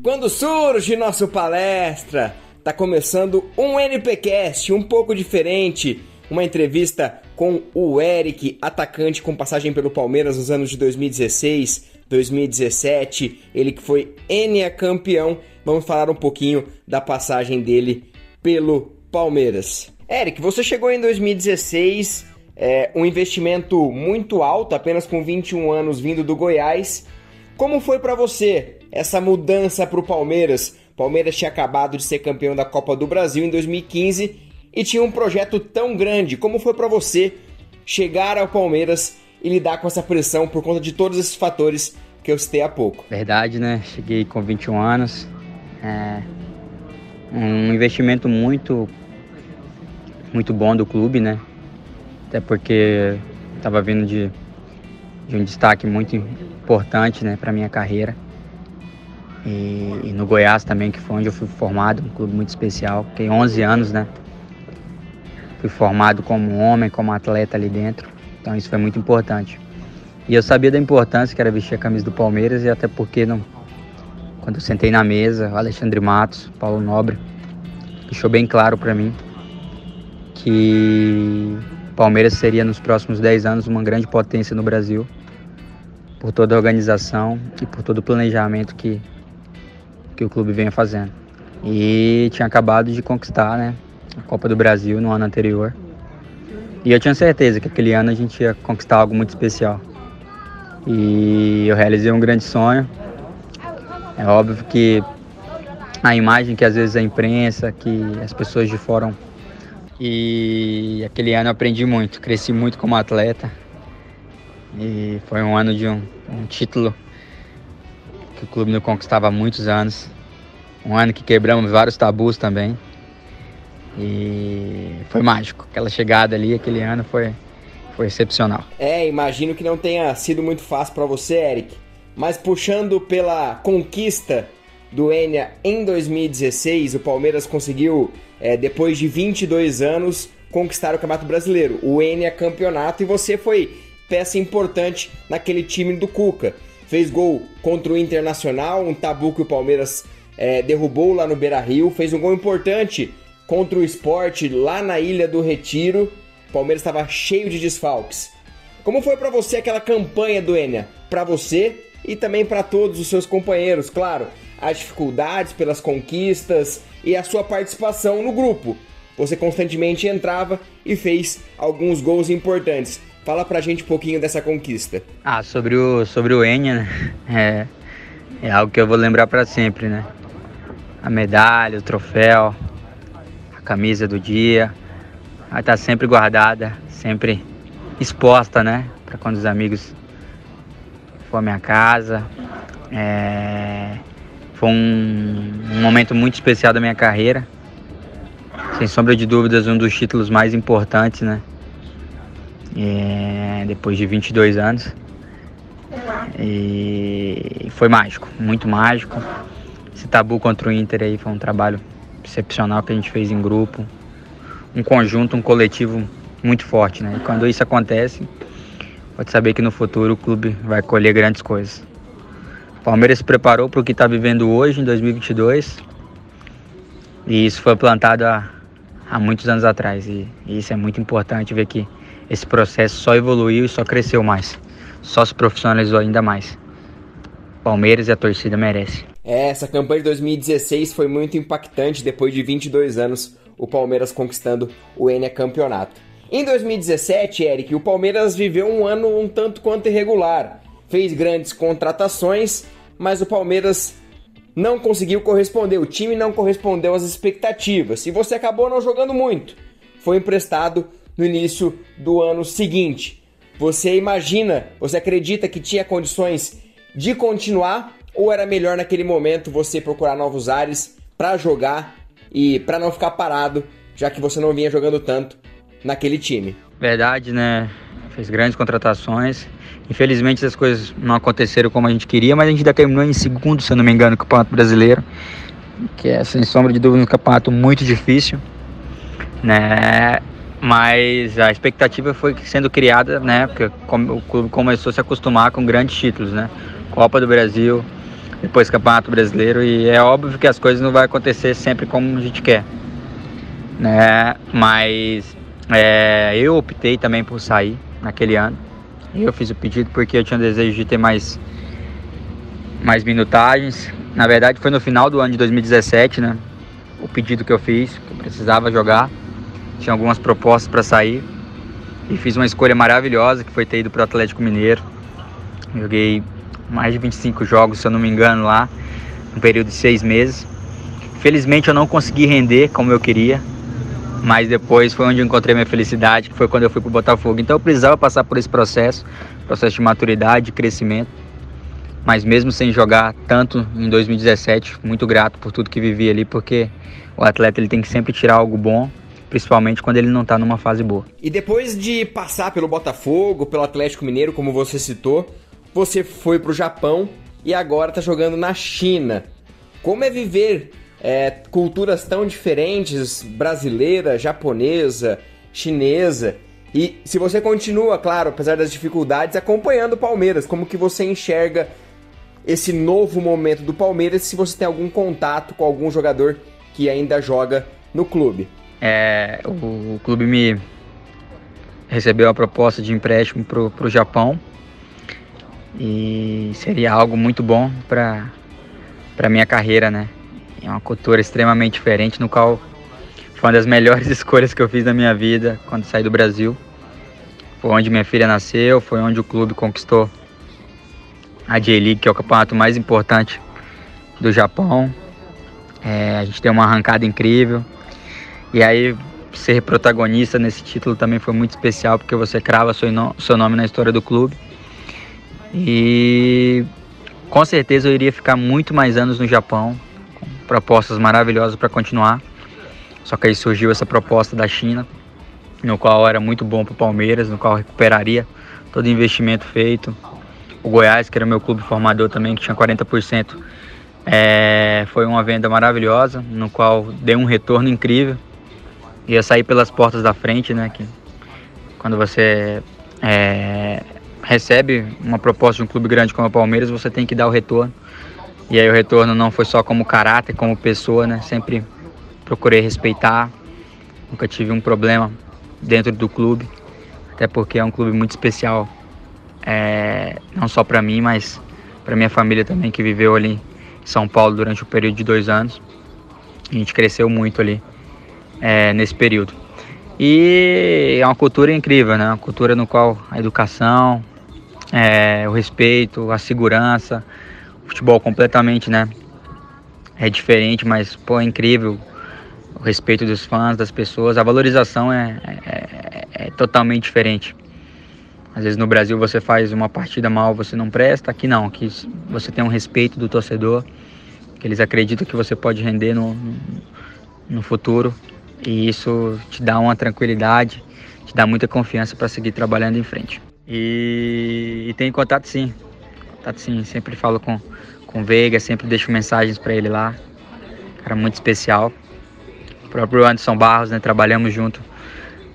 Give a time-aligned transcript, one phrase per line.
[0.00, 8.00] Quando surge nosso palestra, tá começando um NPcast um pouco diferente, uma entrevista com o
[8.00, 14.70] Eric, atacante com passagem pelo Palmeiras nos anos de 2016, 2017, ele que foi Enia
[14.70, 15.38] campeão.
[15.64, 18.04] Vamos falar um pouquinho da passagem dele
[18.40, 19.97] pelo Palmeiras.
[20.10, 22.24] Eric, você chegou em 2016,
[22.56, 27.04] é, um investimento muito alto, apenas com 21 anos vindo do Goiás.
[27.58, 30.78] Como foi para você essa mudança para o Palmeiras?
[30.96, 34.34] Palmeiras tinha acabado de ser campeão da Copa do Brasil em 2015
[34.74, 36.38] e tinha um projeto tão grande.
[36.38, 37.34] Como foi para você
[37.84, 41.94] chegar ao Palmeiras e lidar com essa pressão por conta de todos esses fatores
[42.24, 43.04] que eu citei há pouco?
[43.10, 43.82] Verdade, né?
[43.94, 45.28] Cheguei com 21 anos.
[45.82, 46.22] É
[47.30, 48.88] um investimento muito
[50.32, 51.38] muito bom do clube, né?
[52.28, 53.18] Até porque
[53.56, 54.30] estava vindo de,
[55.26, 58.14] de um destaque muito importante, né, para minha carreira.
[59.46, 63.04] E, e, no Goiás também, que foi onde eu fui formado, um clube muito especial.
[63.10, 64.06] Fiquei 11 anos, né?
[65.60, 68.08] Fui formado como homem, como atleta ali dentro.
[68.40, 69.58] Então isso foi muito importante.
[70.28, 73.24] E eu sabia da importância que era vestir a camisa do Palmeiras e até porque
[73.24, 73.40] não,
[74.42, 77.18] quando eu sentei na mesa, Alexandre Matos, Paulo Nobre,
[78.04, 79.14] deixou bem claro para mim
[80.42, 81.58] que
[81.96, 85.06] Palmeiras seria nos próximos 10 anos uma grande potência no Brasil,
[86.20, 89.00] por toda a organização e por todo o planejamento que,
[90.16, 91.10] que o clube venha fazendo.
[91.64, 93.74] E tinha acabado de conquistar né,
[94.16, 95.74] a Copa do Brasil no ano anterior.
[96.84, 99.80] E eu tinha certeza que aquele ano a gente ia conquistar algo muito especial.
[100.86, 102.88] E eu realizei um grande sonho.
[104.16, 105.02] É óbvio que
[106.02, 109.12] a imagem que às vezes a imprensa, que as pessoas de fora.
[110.00, 113.50] E aquele ano eu aprendi muito, cresci muito como atleta.
[114.78, 116.94] E foi um ano de um, um título
[118.36, 120.08] que o clube não conquistava há muitos anos.
[120.86, 122.78] Um ano que quebramos vários tabus também.
[123.98, 125.66] E foi mágico.
[125.68, 127.34] Aquela chegada ali, aquele ano foi,
[127.96, 128.64] foi excepcional.
[128.78, 131.76] É, imagino que não tenha sido muito fácil para você, Eric.
[132.14, 134.48] Mas puxando pela conquista
[134.90, 138.10] do Enia em 2016, o Palmeiras conseguiu,
[138.40, 143.76] é, depois de 22 anos, conquistar o Campeonato Brasileiro, o Enia Campeonato, e você foi
[144.08, 146.54] peça importante naquele time do Cuca.
[146.86, 150.04] Fez gol contra o Internacional, um tabu que o Palmeiras
[150.38, 153.12] é, derrubou lá no Beira Rio, fez um gol importante
[153.46, 156.10] contra o esporte lá na Ilha do Retiro.
[156.48, 158.30] O Palmeiras estava cheio de desfalques.
[158.82, 160.88] Como foi para você aquela campanha do Enia?
[161.10, 161.76] Para você
[162.06, 164.28] e também para todos os seus companheiros, claro
[164.60, 168.76] as dificuldades, pelas conquistas e a sua participação no grupo.
[169.16, 173.00] Você constantemente entrava e fez alguns gols importantes.
[173.24, 175.02] Fala pra gente um pouquinho dessa conquista.
[175.24, 177.14] Ah, sobre o, sobre o Enya, né?
[177.28, 180.04] É, é algo que eu vou lembrar para sempre, né?
[181.02, 182.54] A medalha, o troféu,
[183.56, 184.72] a camisa do dia,
[185.50, 187.44] vai estar tá sempre guardada, sempre
[188.00, 188.86] exposta, né?
[189.04, 189.92] Para quando os amigos
[191.30, 192.24] for à minha casa.
[192.90, 193.98] É...
[194.58, 197.46] Foi um, um momento muito especial da minha carreira.
[198.76, 201.40] Sem sombra de dúvidas, um dos títulos mais importantes, né?
[202.76, 204.92] É, depois de 22 anos.
[206.36, 209.22] E foi mágico, muito mágico.
[209.94, 211.80] Esse tabu contra o Inter aí foi um trabalho
[212.24, 213.86] excepcional que a gente fez em grupo.
[214.74, 216.02] Um conjunto, um coletivo
[216.42, 217.14] muito forte, né?
[217.16, 218.28] E quando isso acontece,
[219.14, 221.86] pode saber que no futuro o clube vai colher grandes coisas.
[222.84, 225.78] Palmeiras se preparou para o que está vivendo hoje, em 2022.
[227.26, 228.50] E isso foi plantado há,
[229.10, 230.06] há muitos anos atrás.
[230.06, 231.86] E, e isso é muito importante ver que
[232.30, 234.58] esse processo só evoluiu e só cresceu mais.
[235.02, 236.58] Só se profissionalizou ainda mais.
[237.62, 239.04] Palmeiras e a torcida merece.
[239.24, 244.70] É, essa campanha de 2016 foi muito impactante depois de 22 anos o Palmeiras conquistando
[244.96, 246.00] o Enia Campeonato.
[246.30, 250.62] Em 2017, Eric, o Palmeiras viveu um ano um tanto quanto irregular.
[250.88, 252.64] Fez grandes contratações
[252.98, 253.94] mas o Palmeiras
[254.54, 259.56] não conseguiu corresponder, o time não correspondeu às expectativas e você acabou não jogando muito.
[260.00, 263.22] Foi emprestado no início do ano seguinte.
[263.56, 266.60] Você imagina, você acredita que tinha condições
[266.94, 271.96] de continuar ou era melhor naquele momento você procurar novos ares para jogar
[272.32, 273.64] e para não ficar parado,
[273.94, 275.36] já que você não vinha jogando tanto
[275.84, 276.56] naquele time?
[276.80, 277.70] Verdade, né?
[278.18, 279.46] Fez grandes contratações
[279.88, 283.12] Infelizmente as coisas não aconteceram como a gente queria, mas a gente ainda terminou em
[283.12, 285.04] segundo, se eu não me engano, no Campeonato Brasileiro,
[285.96, 288.38] que é sem sombra de dúvida um campeonato muito difícil,
[289.40, 290.18] né?
[290.60, 293.46] mas a expectativa foi sendo criada, né?
[293.46, 296.50] Porque o clube começou a se acostumar com grandes títulos, né?
[296.90, 297.84] Copa do Brasil,
[298.42, 302.20] depois Campeonato Brasileiro e é óbvio que as coisas não vão acontecer sempre como a
[302.20, 302.64] gente quer,
[303.78, 304.34] né?
[304.52, 305.36] Mas
[305.70, 308.56] é, eu optei também por sair naquele ano.
[309.14, 311.38] Eu fiz o pedido porque eu tinha desejo de ter mais
[312.82, 313.92] mais minutagens.
[314.14, 316.36] Na verdade foi no final do ano de 2017, né?
[317.00, 319.10] O pedido que eu fiz, que eu precisava jogar.
[319.80, 321.22] Tinha algumas propostas para sair
[322.10, 324.82] e fiz uma escolha maravilhosa que foi ter ido para o Atlético Mineiro.
[325.74, 326.22] Joguei
[326.70, 328.68] mais de 25 jogos, se eu não me engano, lá,
[329.36, 330.46] um período de seis meses.
[331.20, 333.40] Felizmente eu não consegui render como eu queria,
[334.22, 336.92] mas depois foi onde eu encontrei minha felicidade, que foi quando eu fui para o
[336.92, 337.40] Botafogo.
[337.40, 339.04] Então eu precisava passar por esse processo,
[339.46, 341.08] processo de maturidade, de crescimento.
[342.04, 346.70] Mas mesmo sem jogar tanto em 2017, muito grato por tudo que vivi ali, porque
[347.16, 348.90] o atleta ele tem que sempre tirar algo bom,
[349.28, 351.04] principalmente quando ele não está numa fase boa.
[351.22, 355.34] E depois de passar pelo Botafogo, pelo Atlético Mineiro, como você citou,
[355.74, 357.08] você foi para o Japão
[357.44, 359.24] e agora está jogando na China.
[359.82, 360.72] Como é viver
[361.02, 365.18] é, culturas tão diferentes, brasileira, japonesa,
[365.52, 366.36] chinesa,
[366.74, 371.68] e se você continua, claro, apesar das dificuldades, acompanhando o Palmeiras, como que você enxerga
[372.46, 376.38] esse novo momento do Palmeiras, se você tem algum contato com algum jogador
[376.74, 378.48] que ainda joga no clube?
[378.80, 380.60] É, o, o clube me
[381.88, 384.38] recebeu a proposta de empréstimo para o Japão
[385.80, 388.30] e seria algo muito bom para
[389.16, 390.08] para minha carreira, né?
[390.62, 392.60] É uma cultura extremamente diferente, no qual
[393.34, 396.56] foi uma das melhores escolhas que eu fiz na minha vida quando saí do Brasil.
[397.60, 400.08] Foi onde minha filha nasceu, foi onde o clube conquistou
[401.46, 403.40] a J-League, que é o campeonato mais importante
[404.20, 404.92] do Japão.
[405.84, 407.64] É, a gente tem uma arrancada incrível.
[408.52, 408.96] E aí,
[409.32, 412.88] ser protagonista nesse título também foi muito especial, porque você crava seu,
[413.18, 414.36] seu nome na história do clube.
[415.54, 416.64] E
[417.30, 419.78] com certeza eu iria ficar muito mais anos no Japão,
[420.48, 422.20] propostas maravilhosas para continuar.
[423.04, 424.86] Só que aí surgiu essa proposta da China,
[425.62, 428.26] no qual era muito bom para o Palmeiras, no qual recuperaria
[428.72, 429.96] todo o investimento feito.
[430.62, 433.36] O Goiás, que era meu clube formador também, que tinha 40%,
[434.04, 438.16] é, foi uma venda maravilhosa, no qual deu um retorno incrível.
[439.06, 440.70] Ia sair pelas portas da frente, né?
[440.72, 440.84] Que
[441.78, 442.62] quando você
[443.00, 443.82] é,
[444.22, 447.30] recebe uma proposta de um clube grande como o Palmeiras, você tem que dar o
[447.30, 447.72] retorno.
[448.50, 451.20] E aí o retorno não foi só como caráter, como pessoa, né?
[451.20, 451.62] Sempre
[452.24, 453.30] procurei respeitar.
[454.10, 455.10] Nunca tive um problema
[455.60, 456.48] dentro do clube,
[457.12, 458.66] até porque é um clube muito especial,
[459.44, 461.38] é, não só para mim, mas
[461.84, 465.28] para minha família também que viveu ali em São Paulo durante o período de dois
[465.28, 465.60] anos.
[466.50, 467.62] A gente cresceu muito ali
[468.40, 469.34] é, nesse período.
[470.00, 472.06] E é uma cultura incrível, né?
[472.06, 474.02] Uma cultura no qual a educação,
[474.72, 477.04] é, o respeito, a segurança,
[477.68, 478.88] futebol completamente, né?
[479.96, 481.78] É diferente, mas pô, é incrível.
[482.54, 487.36] O respeito dos fãs, das pessoas, a valorização é, é, é totalmente diferente.
[488.34, 491.10] Às vezes no Brasil você faz uma partida mal, você não presta.
[491.10, 491.70] Aqui não, aqui
[492.08, 493.64] você tem um respeito do torcedor,
[494.38, 496.34] que eles acreditam que você pode render no, no,
[497.28, 497.94] no futuro.
[498.44, 500.62] E isso te dá uma tranquilidade,
[501.04, 503.20] te dá muita confiança para seguir trabalhando em frente.
[503.46, 505.52] E, e tem contato sim.
[506.28, 506.62] Contato sim.
[506.64, 507.40] Sempre falo com,
[507.86, 509.94] com o Veiga, sempre deixo mensagens para ele lá.
[510.82, 511.72] Cara muito especial.
[512.64, 513.78] O próprio Anderson Barros, né?
[513.78, 514.60] Trabalhamos junto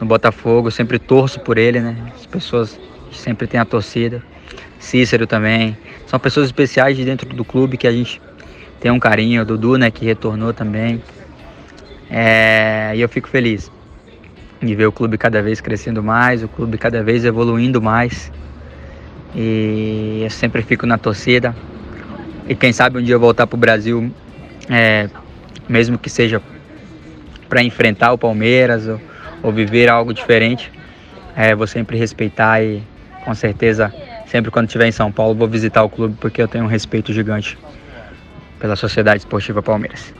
[0.00, 0.70] no Botafogo.
[0.70, 1.94] Sempre torço por ele, né?
[2.16, 2.80] As pessoas
[3.12, 4.22] sempre têm a torcida.
[4.78, 5.76] Cícero também.
[6.06, 8.20] São pessoas especiais de dentro do clube que a gente
[8.80, 9.42] tem um carinho.
[9.42, 9.90] O Dudu, né?
[9.90, 11.02] Que retornou também.
[12.10, 13.70] É, e eu fico feliz
[14.62, 18.32] de ver o clube cada vez crescendo mais, o clube cada vez evoluindo mais.
[19.34, 21.54] E eu sempre fico na torcida.
[22.48, 24.10] E quem sabe um dia eu voltar para o Brasil,
[24.70, 25.08] é,
[25.68, 26.40] mesmo que seja
[27.48, 29.00] para enfrentar o Palmeiras ou,
[29.42, 30.72] ou, viver algo diferente,
[31.36, 32.82] é, vou sempre respeitar e
[33.24, 33.92] com certeza,
[34.26, 37.12] sempre quando estiver em São Paulo, vou visitar o clube porque eu tenho um respeito
[37.12, 37.58] gigante
[38.58, 40.14] pela Sociedade Esportiva Palmeiras.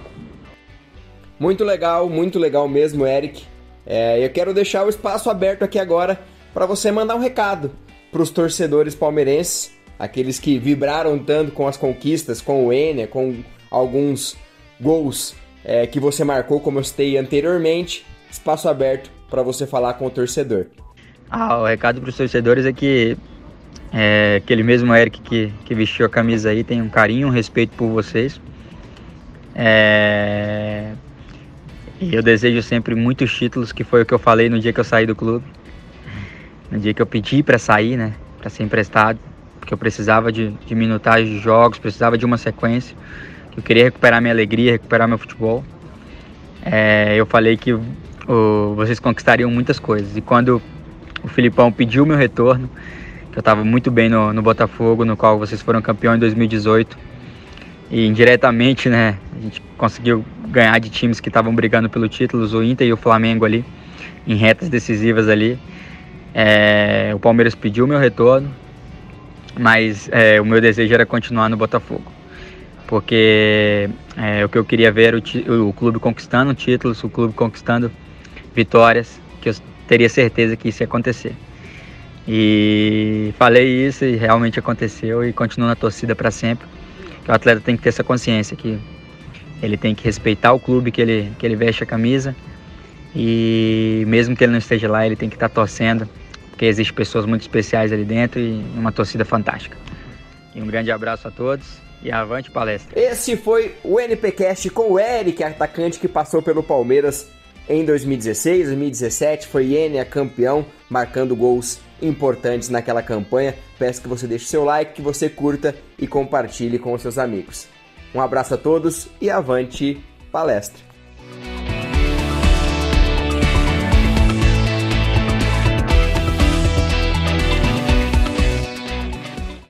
[1.38, 3.45] Muito legal, muito legal mesmo, Eric.
[3.87, 6.21] É, eu quero deixar o espaço aberto aqui agora
[6.53, 7.71] para você mandar um recado
[8.11, 13.43] para os torcedores palmeirenses, aqueles que vibraram tanto com as conquistas, com o Enia, com
[13.71, 14.37] alguns
[14.81, 15.35] gols
[15.65, 18.07] é, que você marcou, como eu citei anteriormente.
[18.31, 20.67] Espaço aberto para você falar com o torcedor.
[21.31, 23.17] Ah, o recado para os torcedores é que
[23.93, 27.77] é, aquele mesmo Eric que, que vestiu a camisa aí tem um carinho, um respeito
[27.77, 28.41] por vocês.
[29.55, 30.93] É,
[32.00, 34.81] E eu desejo sempre muitos títulos, que foi o que eu falei no dia que
[34.81, 35.45] eu saí do clube.
[36.71, 38.15] No dia que eu pedi para sair, né?
[38.39, 39.19] Para ser emprestado.
[39.59, 42.97] Porque eu precisava de, de minutagem de jogos, precisava de uma sequência.
[43.57, 45.65] Eu queria recuperar minha alegria, recuperar meu futebol.
[46.65, 50.17] É, eu falei que o, vocês conquistariam muitas coisas.
[50.17, 50.63] E quando
[51.23, 52.71] o Filipão pediu meu retorno,
[53.33, 56.97] que eu estava muito bem no, no Botafogo, no qual vocês foram campeão em 2018,
[57.91, 62.63] e indiretamente, né, a gente conseguiu ganhar de times que estavam brigando pelo título, o
[62.63, 63.65] Inter e o Flamengo ali,
[64.27, 65.59] em retas decisivas ali.
[66.35, 68.51] É, o Palmeiras pediu meu retorno,
[69.59, 72.05] mas é, o meu desejo era continuar no Botafogo,
[72.87, 77.35] porque é, o que eu queria ver era o, o clube conquistando títulos, o clube
[77.35, 77.91] conquistando
[78.55, 79.55] vitórias, que eu
[79.87, 81.35] teria certeza que isso ia acontecer.
[82.27, 86.67] E falei isso e realmente aconteceu e continuo na torcida para sempre.
[87.27, 88.79] O atleta tem que ter essa consciência que
[89.63, 92.37] ele tem que respeitar o clube que ele, que ele veste a camisa
[93.15, 96.09] e mesmo que ele não esteja lá, ele tem que estar tá torcendo,
[96.50, 99.77] porque existem pessoas muito especiais ali dentro e uma torcida fantástica.
[100.55, 102.99] E um grande abraço a todos e avante palestra.
[102.99, 107.29] Esse foi o NPcast com o Eric, atacante que passou pelo Palmeiras
[107.69, 113.55] em 2016, 2017, foi Enia campeão, marcando gols importantes naquela campanha.
[113.79, 117.69] Peço que você deixe seu like, que você curta e compartilhe com os seus amigos.
[118.15, 120.88] Um abraço a todos e avante palestra!